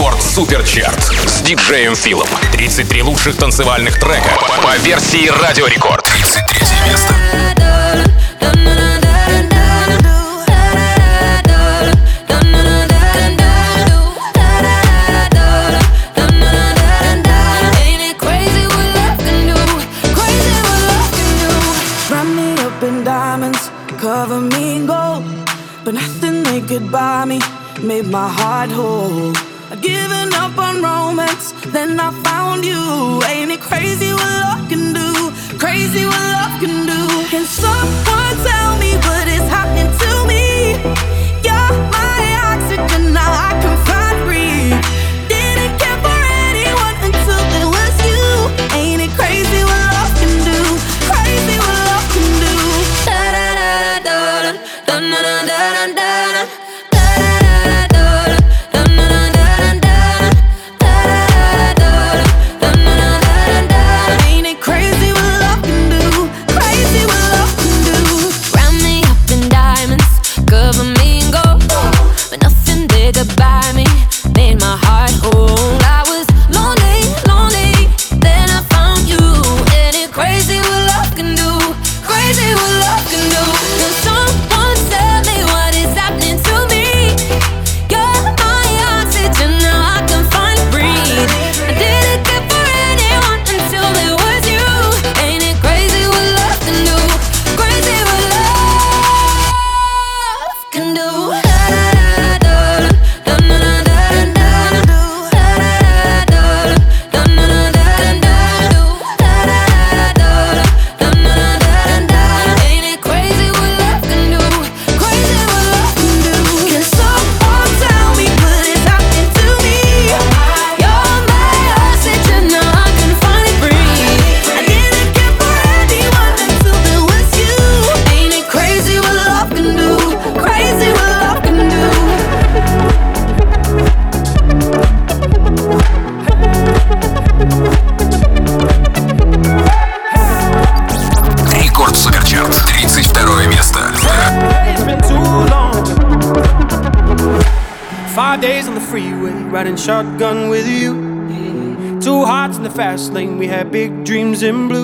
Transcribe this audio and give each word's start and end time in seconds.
Рекорд 0.00 0.22
Суперчарт 0.22 1.12
с 1.26 1.42
диджеем 1.42 1.94
Филом. 1.94 2.26
33 2.52 3.02
лучших 3.02 3.36
танцевальных 3.36 4.00
трека 4.00 4.30
по 4.62 4.74
версии 4.78 5.28
Радио 5.42 5.66
Рекорд. 5.66 6.02
33 6.04 6.90
место. 6.90 7.14
made 27.82 28.06
my 28.06 28.28
heart 28.28 28.70
whole. 28.70 29.29
in 154.42 154.68
blue. 154.68 154.79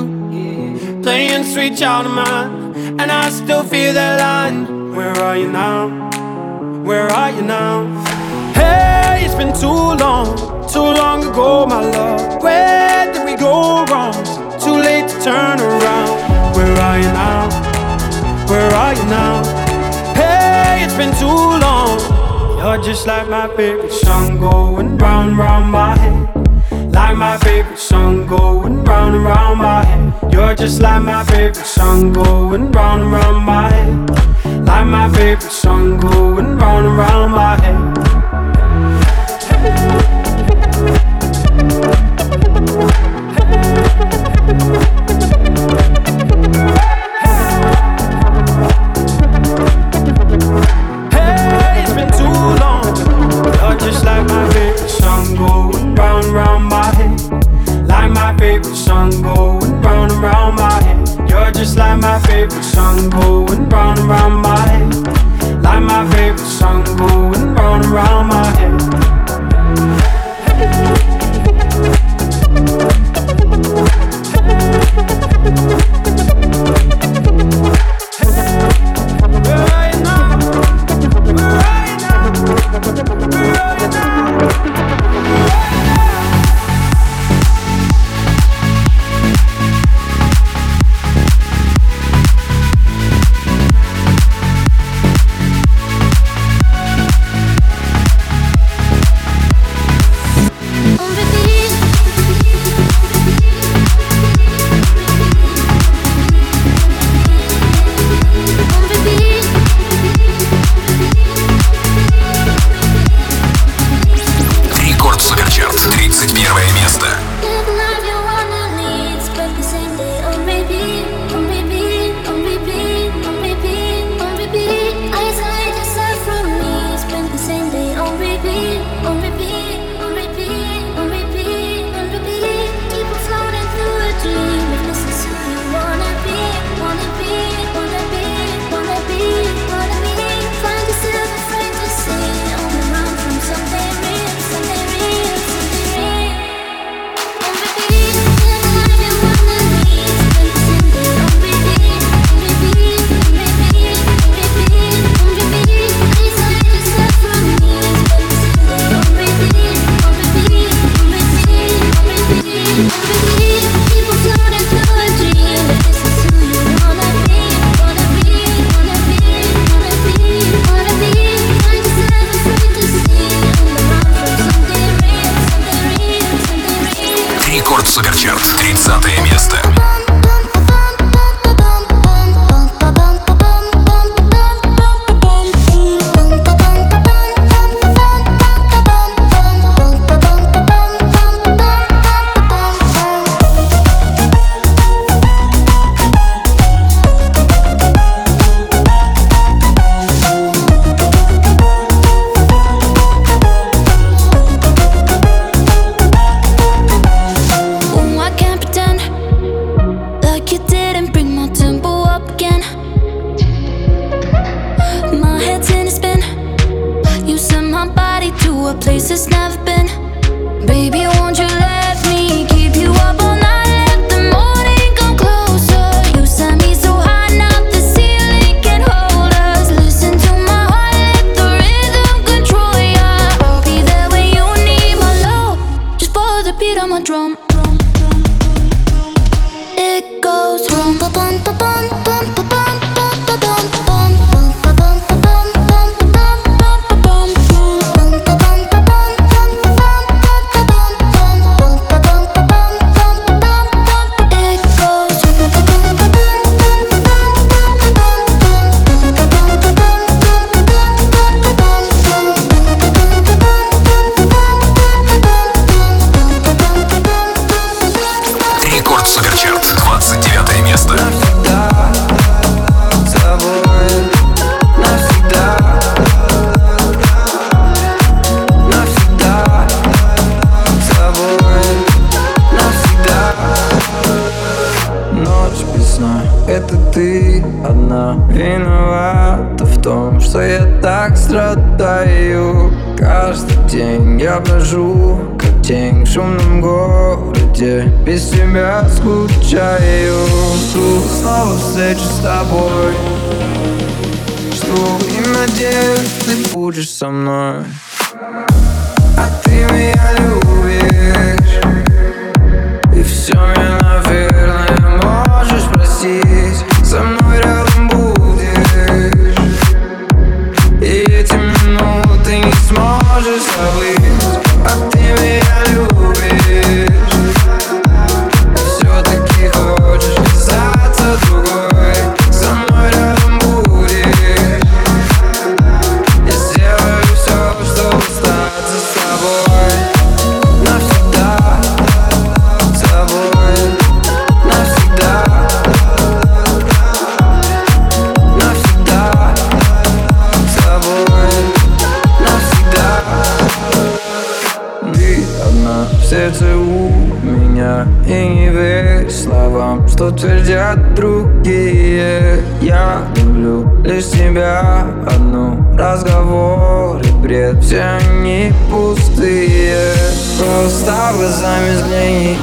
лишь 363.86 364.06
тебя 364.06 364.84
одну 365.06 365.74
Разговор 365.76 367.00
и 367.00 367.10
бред, 367.22 367.62
все 367.62 367.82
они 367.82 368.52
пустые. 368.70 369.92
Просто 370.38 371.12
глазами 371.14 371.76
взгляни 371.76 372.38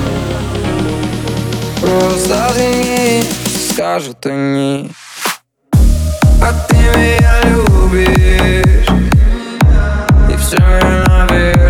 Просто 1.81 2.47
взгляни, 2.49 3.23
скажут 3.71 4.25
они. 4.25 4.91
А 6.41 6.53
ты 6.67 6.75
меня 6.75 7.41
любишь. 7.45 8.87
И 10.29 10.37
все 10.37 10.57
ненавидишь 10.57 11.62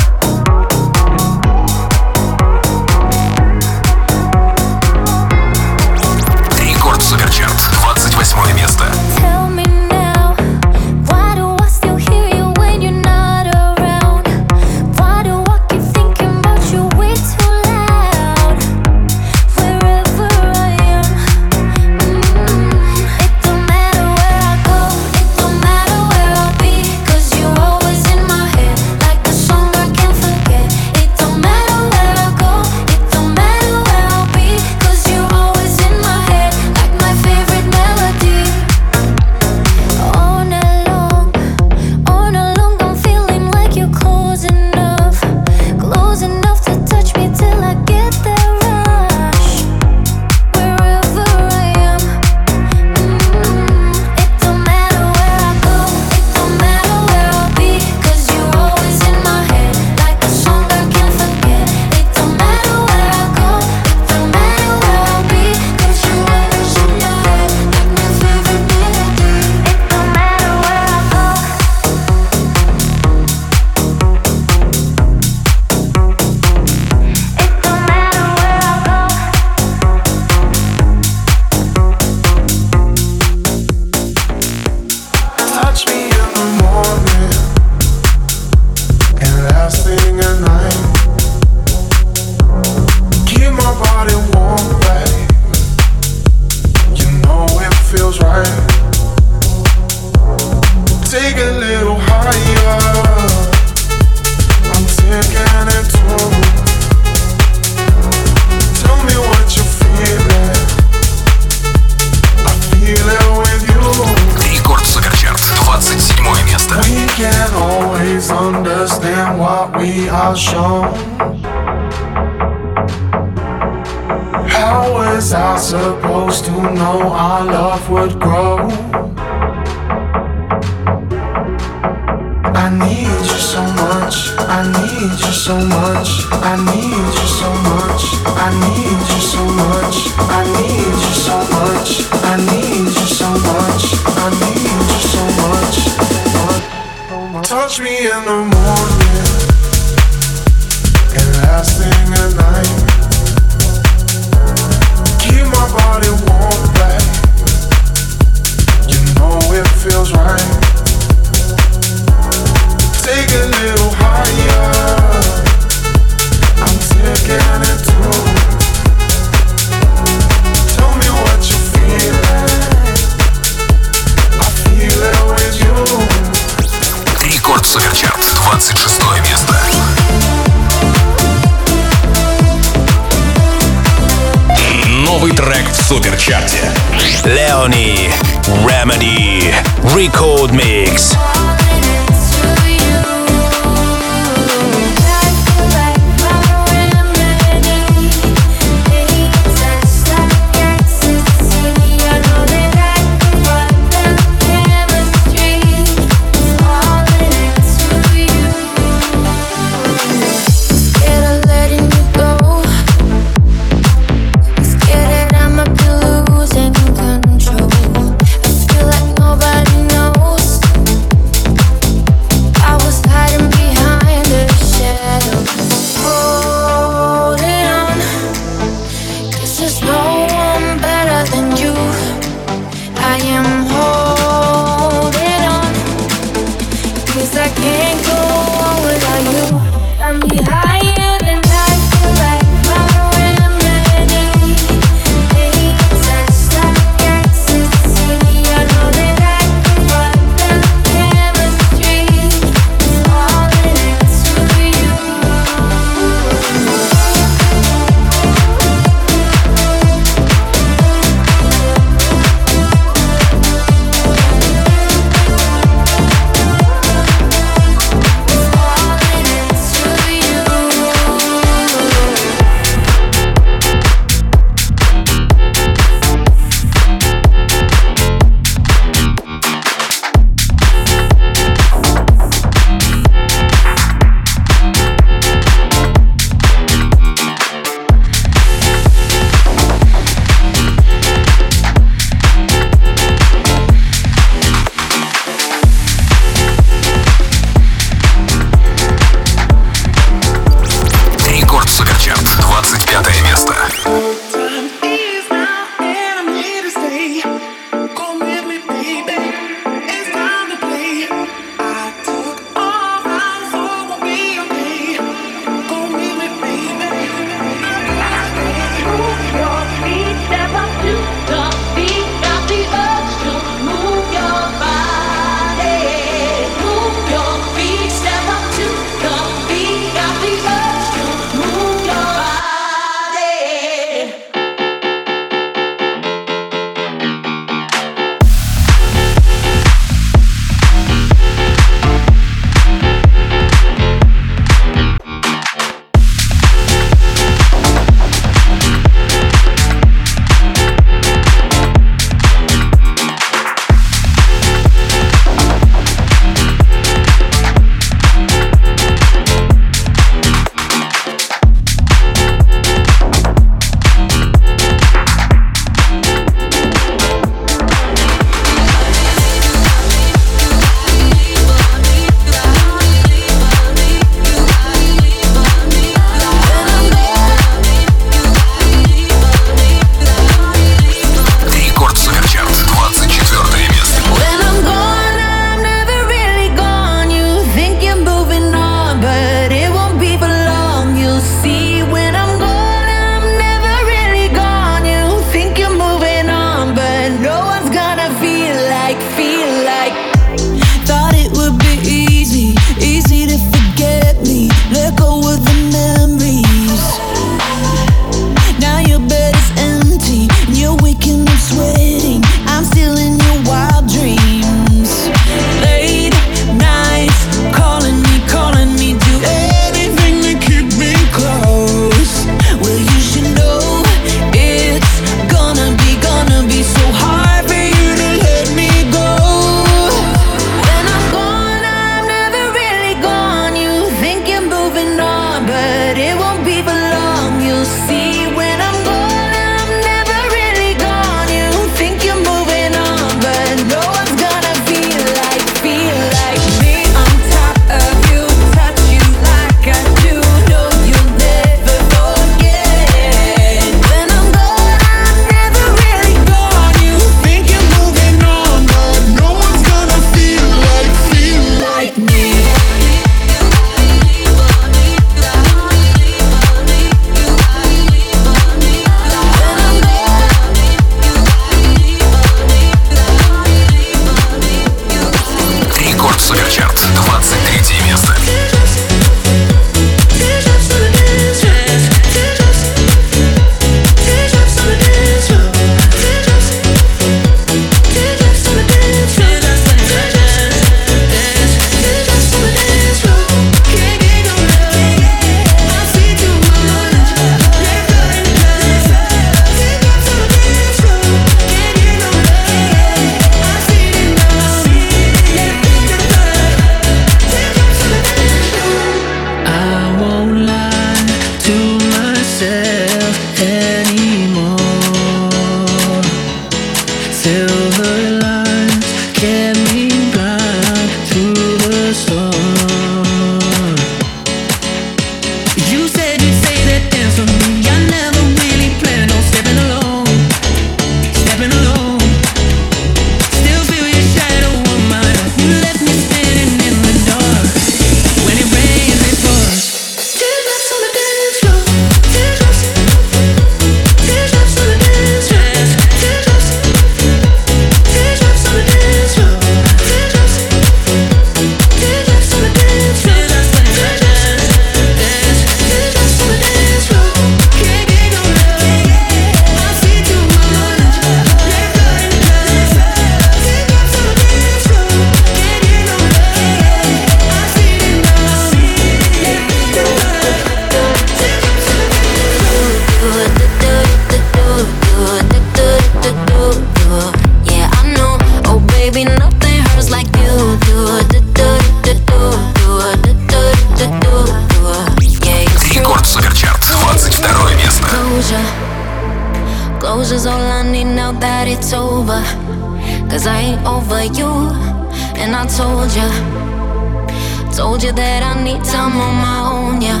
I'm 598.74 598.96
on 598.96 599.14
my 599.28 599.38
own, 599.52 599.82
yeah. 599.82 600.00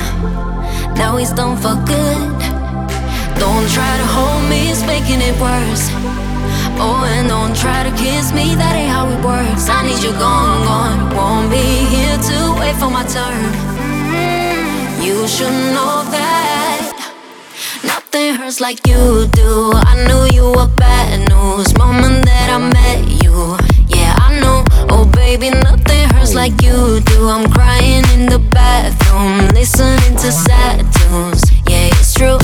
Now 0.96 1.16
he's 1.16 1.32
done 1.32 1.56
for 1.56 1.74
good. 1.84 2.38
Don't 3.38 3.68
try 3.70 3.92
to 4.02 4.06
hold 4.16 4.48
me, 4.48 4.70
it's 4.70 4.84
making 4.86 5.20
it 5.20 5.34
worse. 5.40 5.90
Oh, 6.78 7.04
and 7.06 7.28
don't 7.28 7.54
try 7.56 7.82
to 7.82 7.90
kiss 7.96 8.32
me, 8.32 8.54
that 8.54 8.74
ain't 8.74 8.90
how 8.90 9.08
it 9.08 9.20
works. 9.24 9.68
I 9.68 9.86
need 9.86 10.02
you 10.02 10.12
gone, 10.12 10.64
gone. 10.64 11.14
Won't 11.14 11.50
be 11.50 11.64
here 11.94 12.16
to 12.16 12.36
wait 12.58 12.76
for 12.76 12.90
my 12.90 13.04
turn. 13.04 13.42
Mm-hmm. 13.78 15.02
You 15.02 15.28
should 15.28 15.56
know 15.74 16.02
that 16.10 16.92
nothing 17.84 18.34
hurts 18.34 18.60
like 18.60 18.86
you 18.86 19.28
do. 19.32 19.72
I 19.74 19.94
knew 20.06 20.22
you 20.36 20.46
were 20.56 20.70
bad 20.76 21.28
news 21.28 21.76
moment 21.76 22.24
that 22.24 22.48
I 22.50 22.58
met 22.58 23.00
you. 23.22 23.56
Yeah, 23.88 24.14
I 24.18 24.40
know. 24.40 24.64
Oh, 24.90 25.04
baby, 25.04 25.50
nothing 25.50 26.08
hurts 26.10 26.34
like 26.34 26.62
you 26.62 27.00
do. 27.00 27.28
I'm 27.28 27.50
crying 27.50 28.04
in 28.14 28.26
the 28.26 28.38
bathroom, 28.72 29.48
listening 29.48 30.16
to 30.16 30.32
sad 30.32 30.80
tunes. 30.94 31.42
Yeah, 31.68 31.88
it's 31.92 32.14
true, 32.14 32.38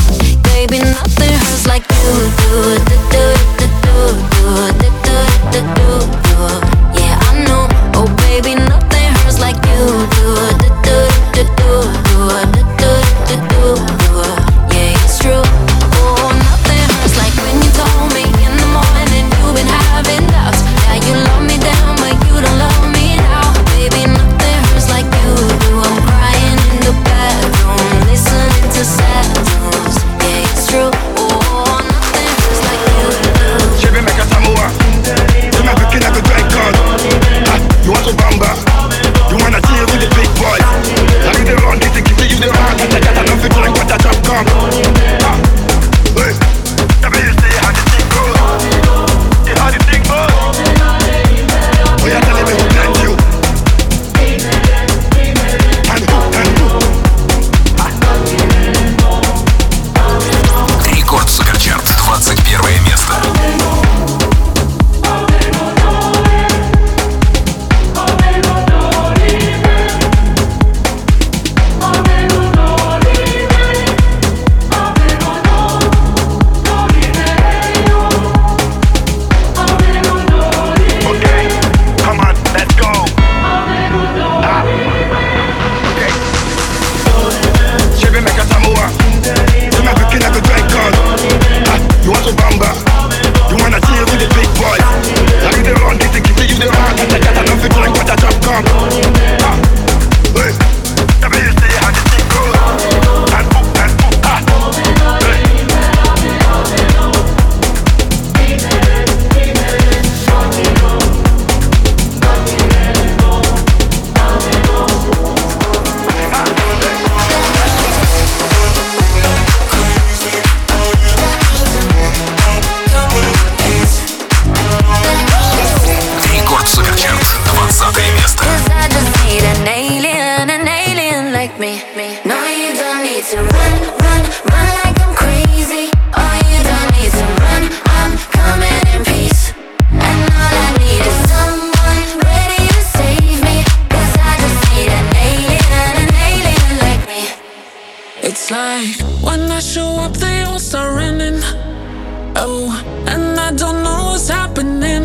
baby, 0.52 0.78
nothing 0.78 1.32
hurts 1.32 1.66
like 1.66 1.84
you 2.04 2.14
do 2.40 2.52
do 2.88 2.96
do 3.12 3.24
do 3.58 3.66
do 3.84 3.96
do 4.34 4.78
do 4.78 5.20
do 5.52 5.60
do 5.74 6.62
do. 6.62 6.67
like 148.58 149.00
when 149.22 149.42
I 149.50 149.60
show 149.60 149.90
up, 150.04 150.14
they 150.24 150.42
all 150.42 150.58
start 150.58 150.90
running. 151.00 151.40
Oh, 152.44 152.66
and 153.12 153.38
I 153.38 153.50
don't 153.52 153.82
know 153.86 154.00
what's 154.10 154.28
happening. 154.28 155.04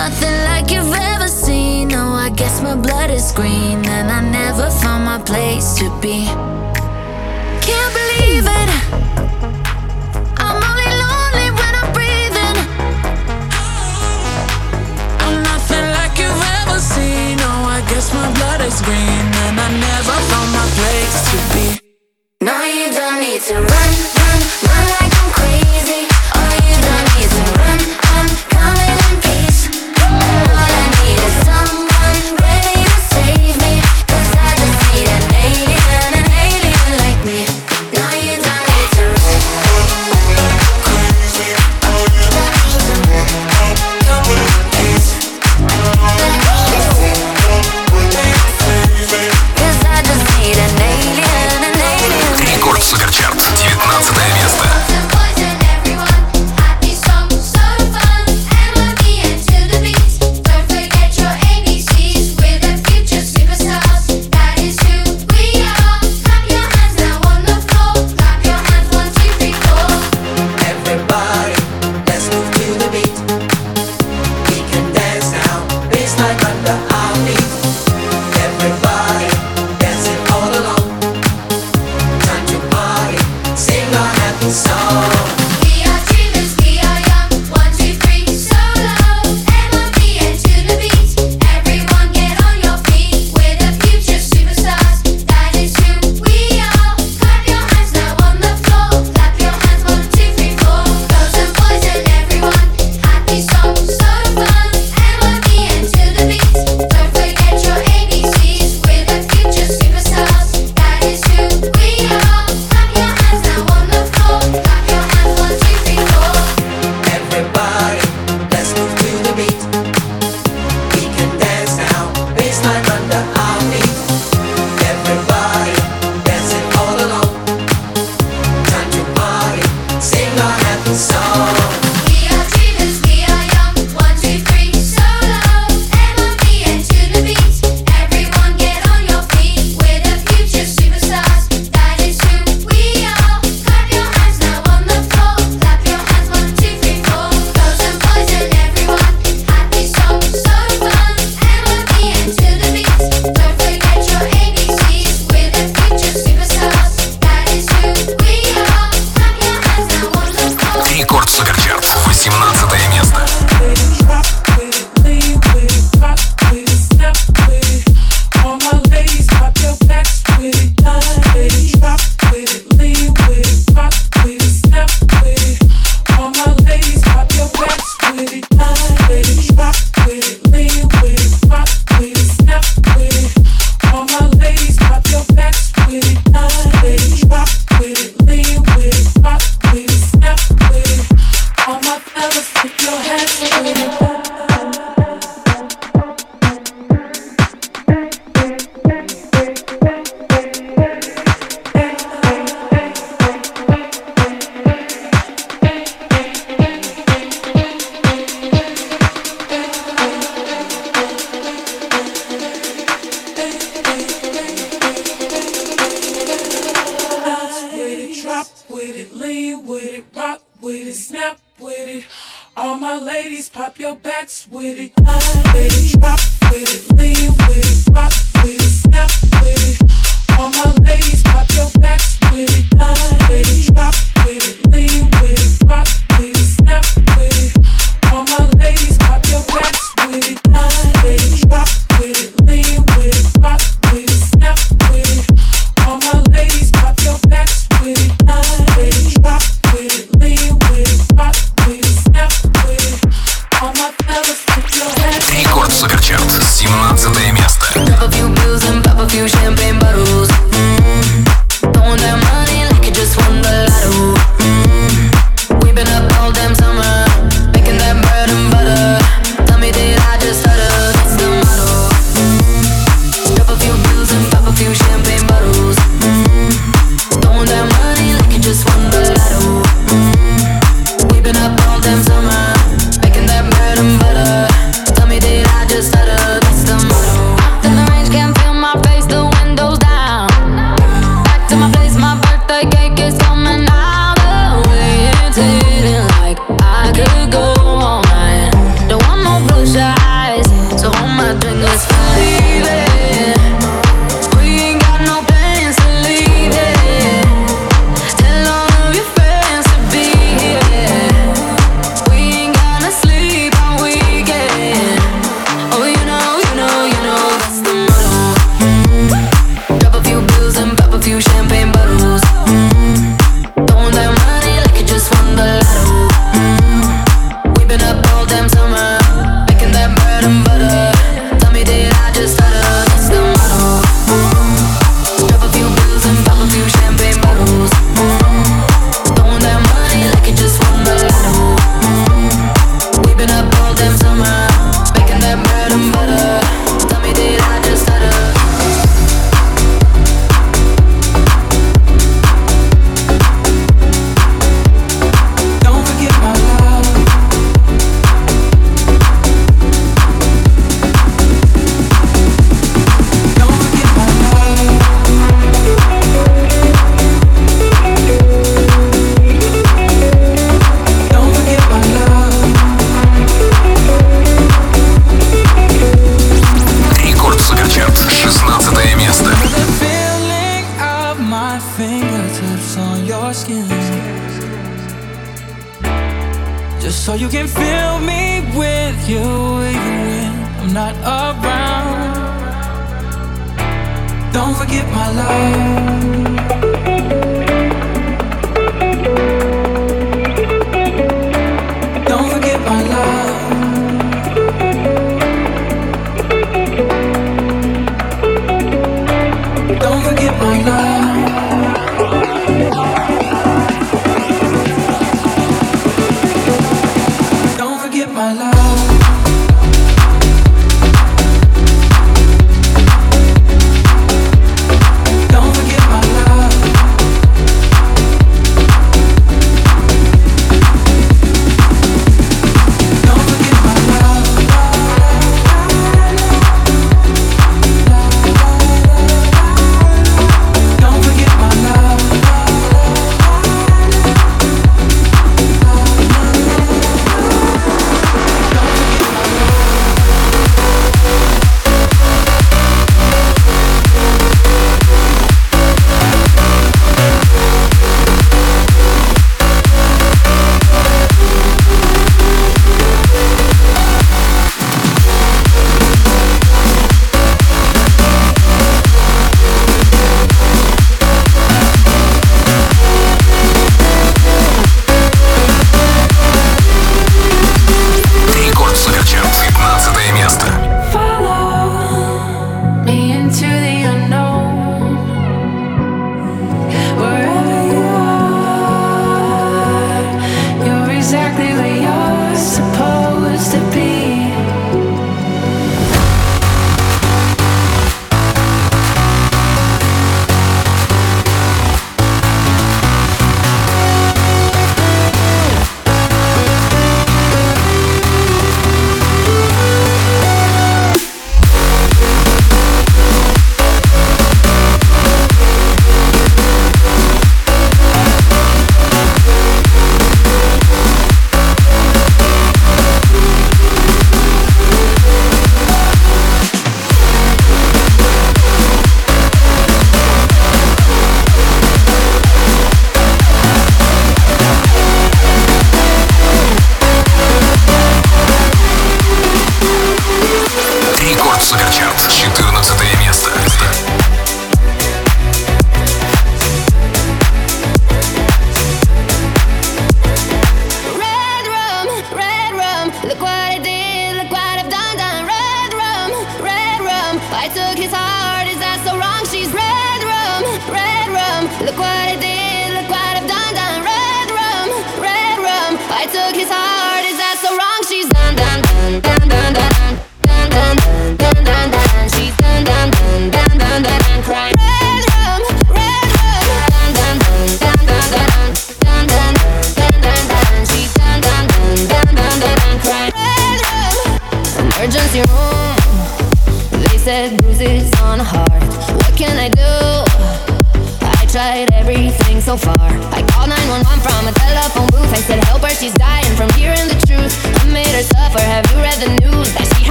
Nothing 0.00 0.38
like 0.50 0.70
you've 0.74 0.94
ever 1.12 1.28
seen. 1.28 1.92
Oh, 1.92 2.26
I 2.26 2.30
guess 2.40 2.62
my 2.62 2.76
blood 2.86 3.10
is 3.10 3.32
green, 3.32 3.78
and 3.96 4.08
I 4.18 4.20
never 4.40 4.68
found 4.82 5.02
my 5.12 5.18
place 5.30 5.68
to 5.80 5.86
be. 6.02 6.18
Can't 7.66 7.92
believe 8.00 8.46
it. 8.60 8.70
I'm 10.44 10.58
only 10.70 10.90
lonely 11.02 11.48
when 11.58 11.72
I'm 11.80 11.90
breathing. 11.98 12.56
I'm 15.24 15.36
nothing 15.50 15.86
like 15.98 16.14
you've 16.22 16.44
ever 16.60 16.78
seen. 16.94 17.36
Oh, 17.48 17.76
I 17.76 17.80
guess 17.90 18.06
my 18.14 18.28
blood 18.38 18.60
is 18.68 18.78
green 18.86 19.26
and 19.44 19.56
I 19.66 19.68
never 19.88 20.16
found 20.30 20.50
my 20.58 20.66
place 20.78 21.18
to 21.30 21.38
be 21.54 21.79
I 22.98 23.20
need 23.20 23.40
to 23.42 23.54
run, 23.54 23.64
run, 23.66 24.90
run. 24.90 24.99
day 295.32 295.69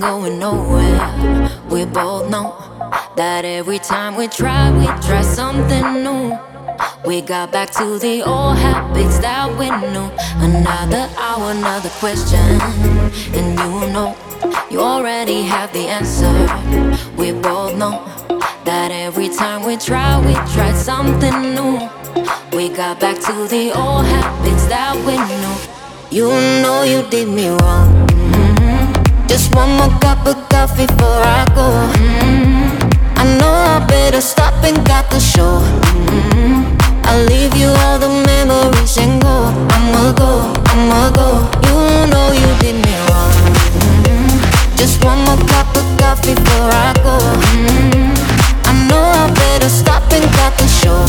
going 0.00 0.38
nowhere. 0.38 1.50
We 1.68 1.84
both 1.84 2.30
know 2.30 2.56
that 3.16 3.44
every 3.44 3.78
time 3.78 4.16
we 4.16 4.28
try, 4.28 4.70
we 4.70 4.86
try 5.06 5.22
something 5.22 6.02
new. 6.02 6.38
We 7.04 7.20
got 7.20 7.52
back 7.52 7.70
to 7.72 7.98
the 7.98 8.22
old 8.22 8.56
habits 8.56 9.18
that 9.18 9.48
we 9.58 9.68
knew. 9.68 10.08
Another 10.40 11.08
hour, 11.18 11.50
another 11.50 11.90
question. 12.00 12.60
And 13.36 13.58
you 13.58 13.92
know, 13.92 14.16
you 14.70 14.80
already 14.80 15.42
have 15.42 15.72
the 15.72 15.86
answer. 15.86 16.32
We 17.16 17.32
both 17.32 17.76
know 17.76 18.04
that 18.64 18.90
every 18.90 19.28
time 19.28 19.66
we 19.66 19.76
try, 19.76 20.18
we 20.24 20.32
try 20.54 20.72
something 20.72 21.54
new. 21.54 21.88
We 22.52 22.68
got 22.70 23.00
back 23.00 23.16
to 23.20 23.46
the 23.48 23.72
old 23.76 24.06
habits 24.06 24.66
that 24.66 24.96
we 25.04 25.16
knew. 25.28 25.80
You 26.10 26.28
know 26.62 26.82
you 26.82 27.08
did 27.10 27.28
me 27.28 27.50
wrong. 27.50 27.99
Just 29.30 29.54
one 29.54 29.70
more 29.76 29.92
cup 30.00 30.26
of 30.26 30.36
coffee 30.48 30.86
before 30.86 31.22
I 31.22 31.44
go. 31.54 31.68
Mhm. 31.94 32.90
I 33.16 33.24
know 33.38 33.54
I 33.74 33.78
better 33.86 34.20
stop 34.20 34.54
and 34.64 34.78
got 34.84 35.08
the 35.10 35.20
show. 35.20 35.62
Mhm. 36.02 36.66
I'll 37.08 37.24
leave 37.32 37.54
you 37.56 37.70
all 37.84 37.98
the 38.04 38.10
memories 38.30 38.96
and 38.96 39.22
go. 39.22 39.36
I'ma 39.76 40.02
go, 40.22 40.32
I'ma 40.72 41.10
go. 41.18 41.28
You 41.68 41.76
know 42.12 42.26
you 42.40 42.50
did 42.62 42.76
me 42.86 42.94
wrong. 43.06 43.32
Mhm. 43.78 44.26
Just 44.76 44.96
one 45.04 45.20
more 45.26 45.40
cup 45.52 45.70
of 45.80 45.86
coffee 46.02 46.34
before 46.34 46.70
I 46.88 46.90
go. 47.06 47.16
I 48.70 48.72
know 48.88 49.04
I 49.22 49.26
better 49.42 49.70
stop 49.80 50.04
and 50.16 50.26
got 50.38 50.52
the 50.58 50.68
show. 50.80 51.00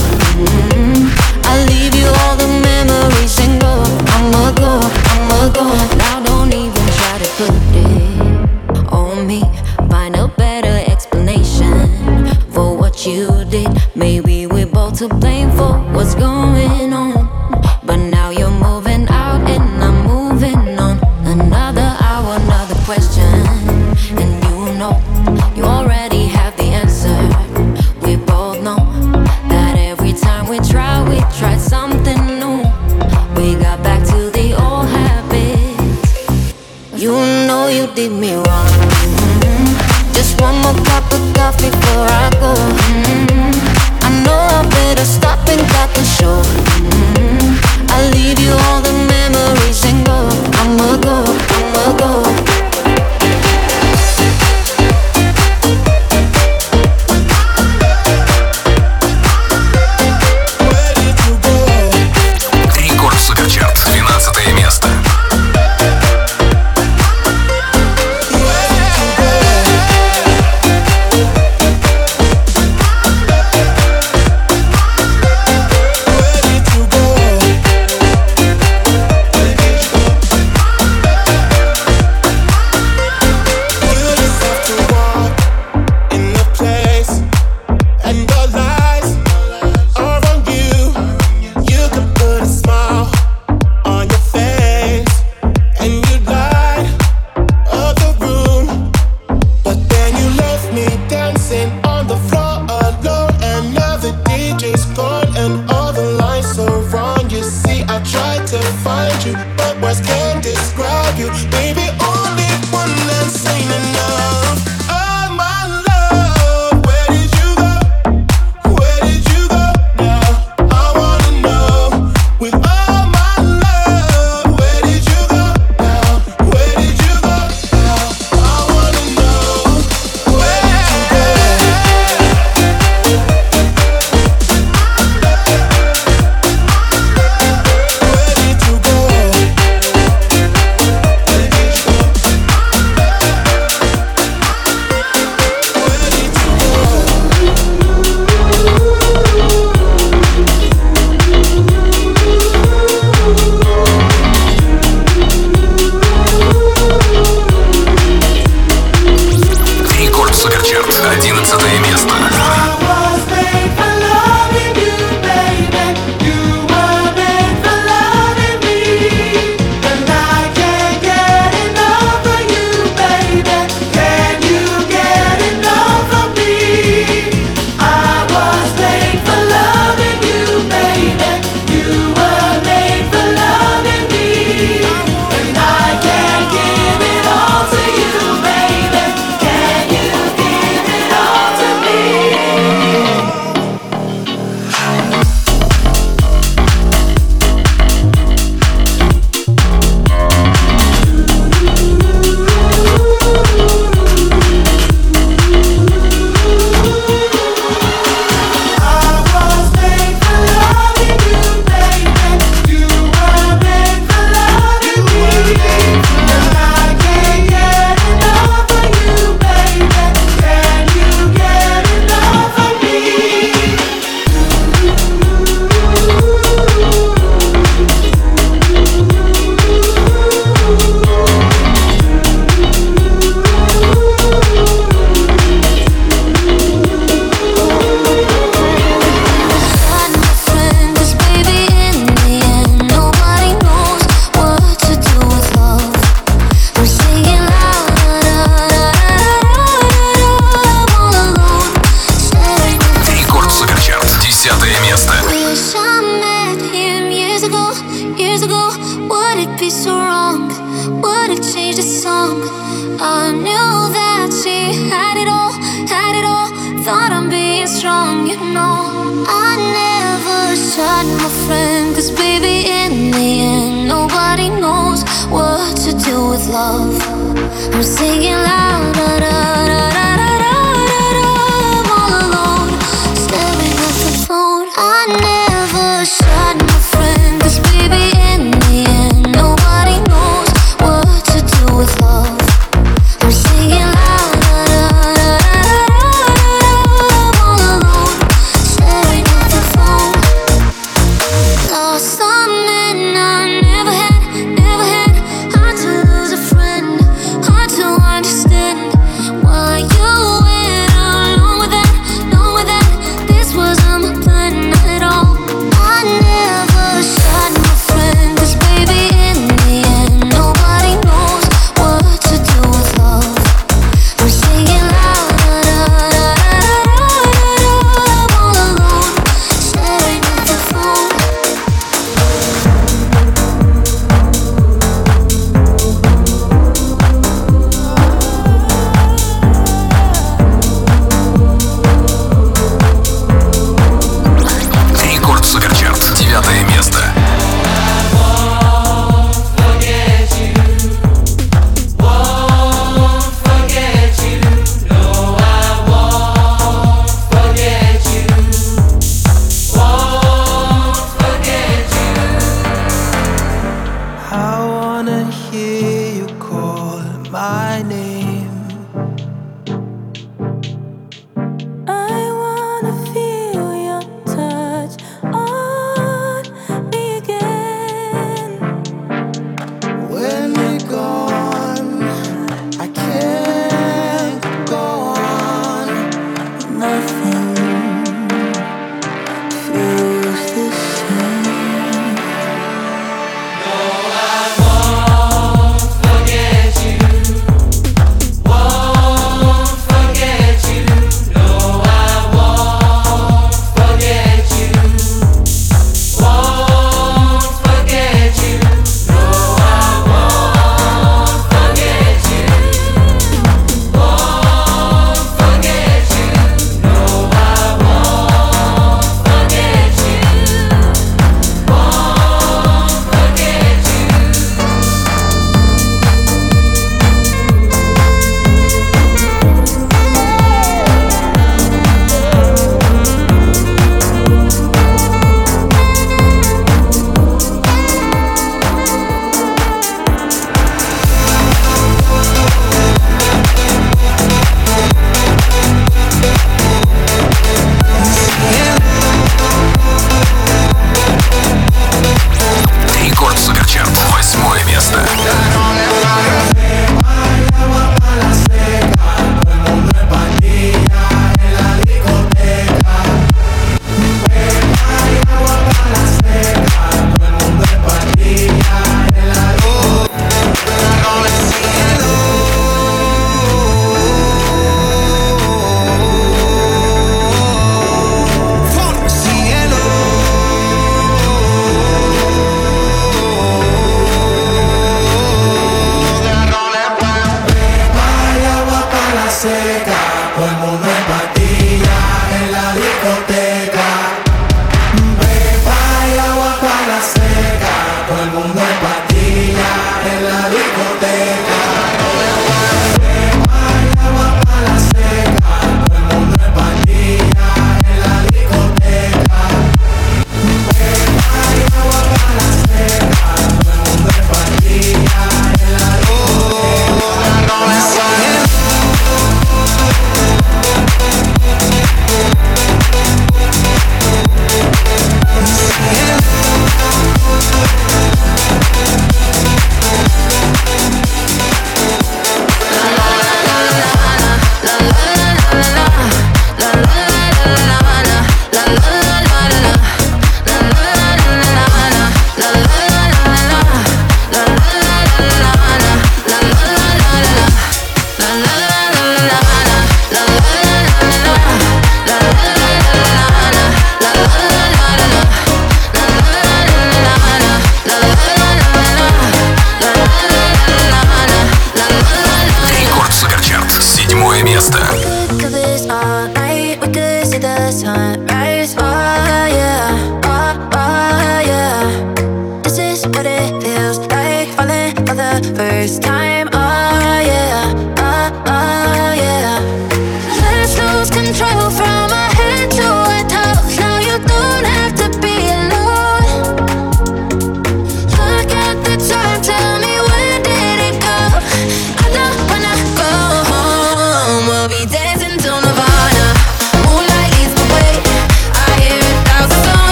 I'll 1.50 1.64
leave 1.74 1.96
you 2.02 2.10
all 2.22 2.36
the 2.44 2.50
memories 2.70 3.36
and 3.44 3.54
go. 3.66 3.74
I'ma 4.16 4.44
go, 4.64 4.74
I'ma 5.14 5.40
go. 5.58 5.66
Now 6.02 6.21
you 13.06 13.46
did. 13.46 13.68
Maybe 13.96 14.46
we're 14.48 14.66
both 14.66 15.00
to 15.00 15.08
blame 15.08 15.50
for 15.52 15.74
what's 15.94 16.14
going 16.16 16.94
on. 16.94 17.21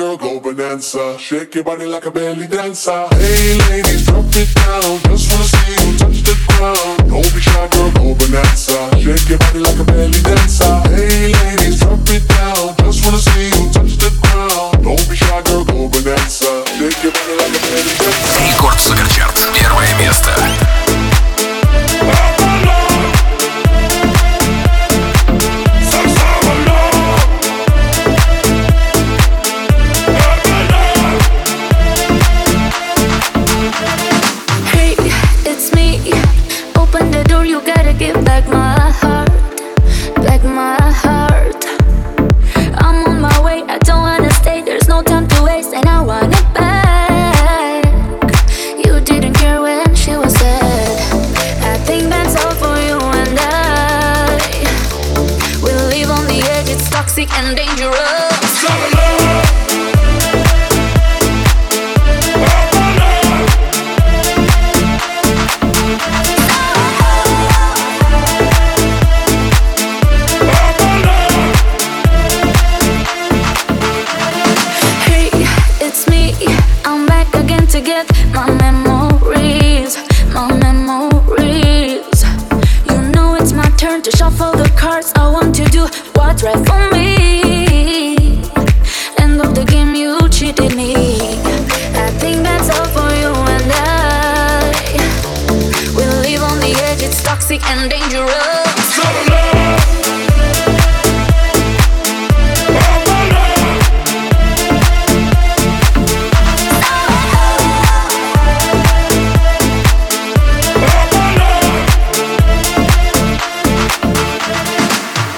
girl, 0.00 0.16
go 0.16 0.40
bananza. 0.40 1.18
Shake 1.18 1.54
your 1.56 1.64
body 1.64 1.84
like 1.84 2.06
a 2.06 2.10
belly 2.10 2.46
dancer. 2.46 3.06
Hey 3.12 3.58
ladies, 3.68 4.06
drop 4.06 4.24
it 4.32 4.54
down. 4.54 4.98
Just 5.04 5.30
wanna 5.30 5.44
see 5.44 5.90
you 5.90 5.98
touch 5.98 6.22
the 6.22 6.34
ground. 6.48 6.89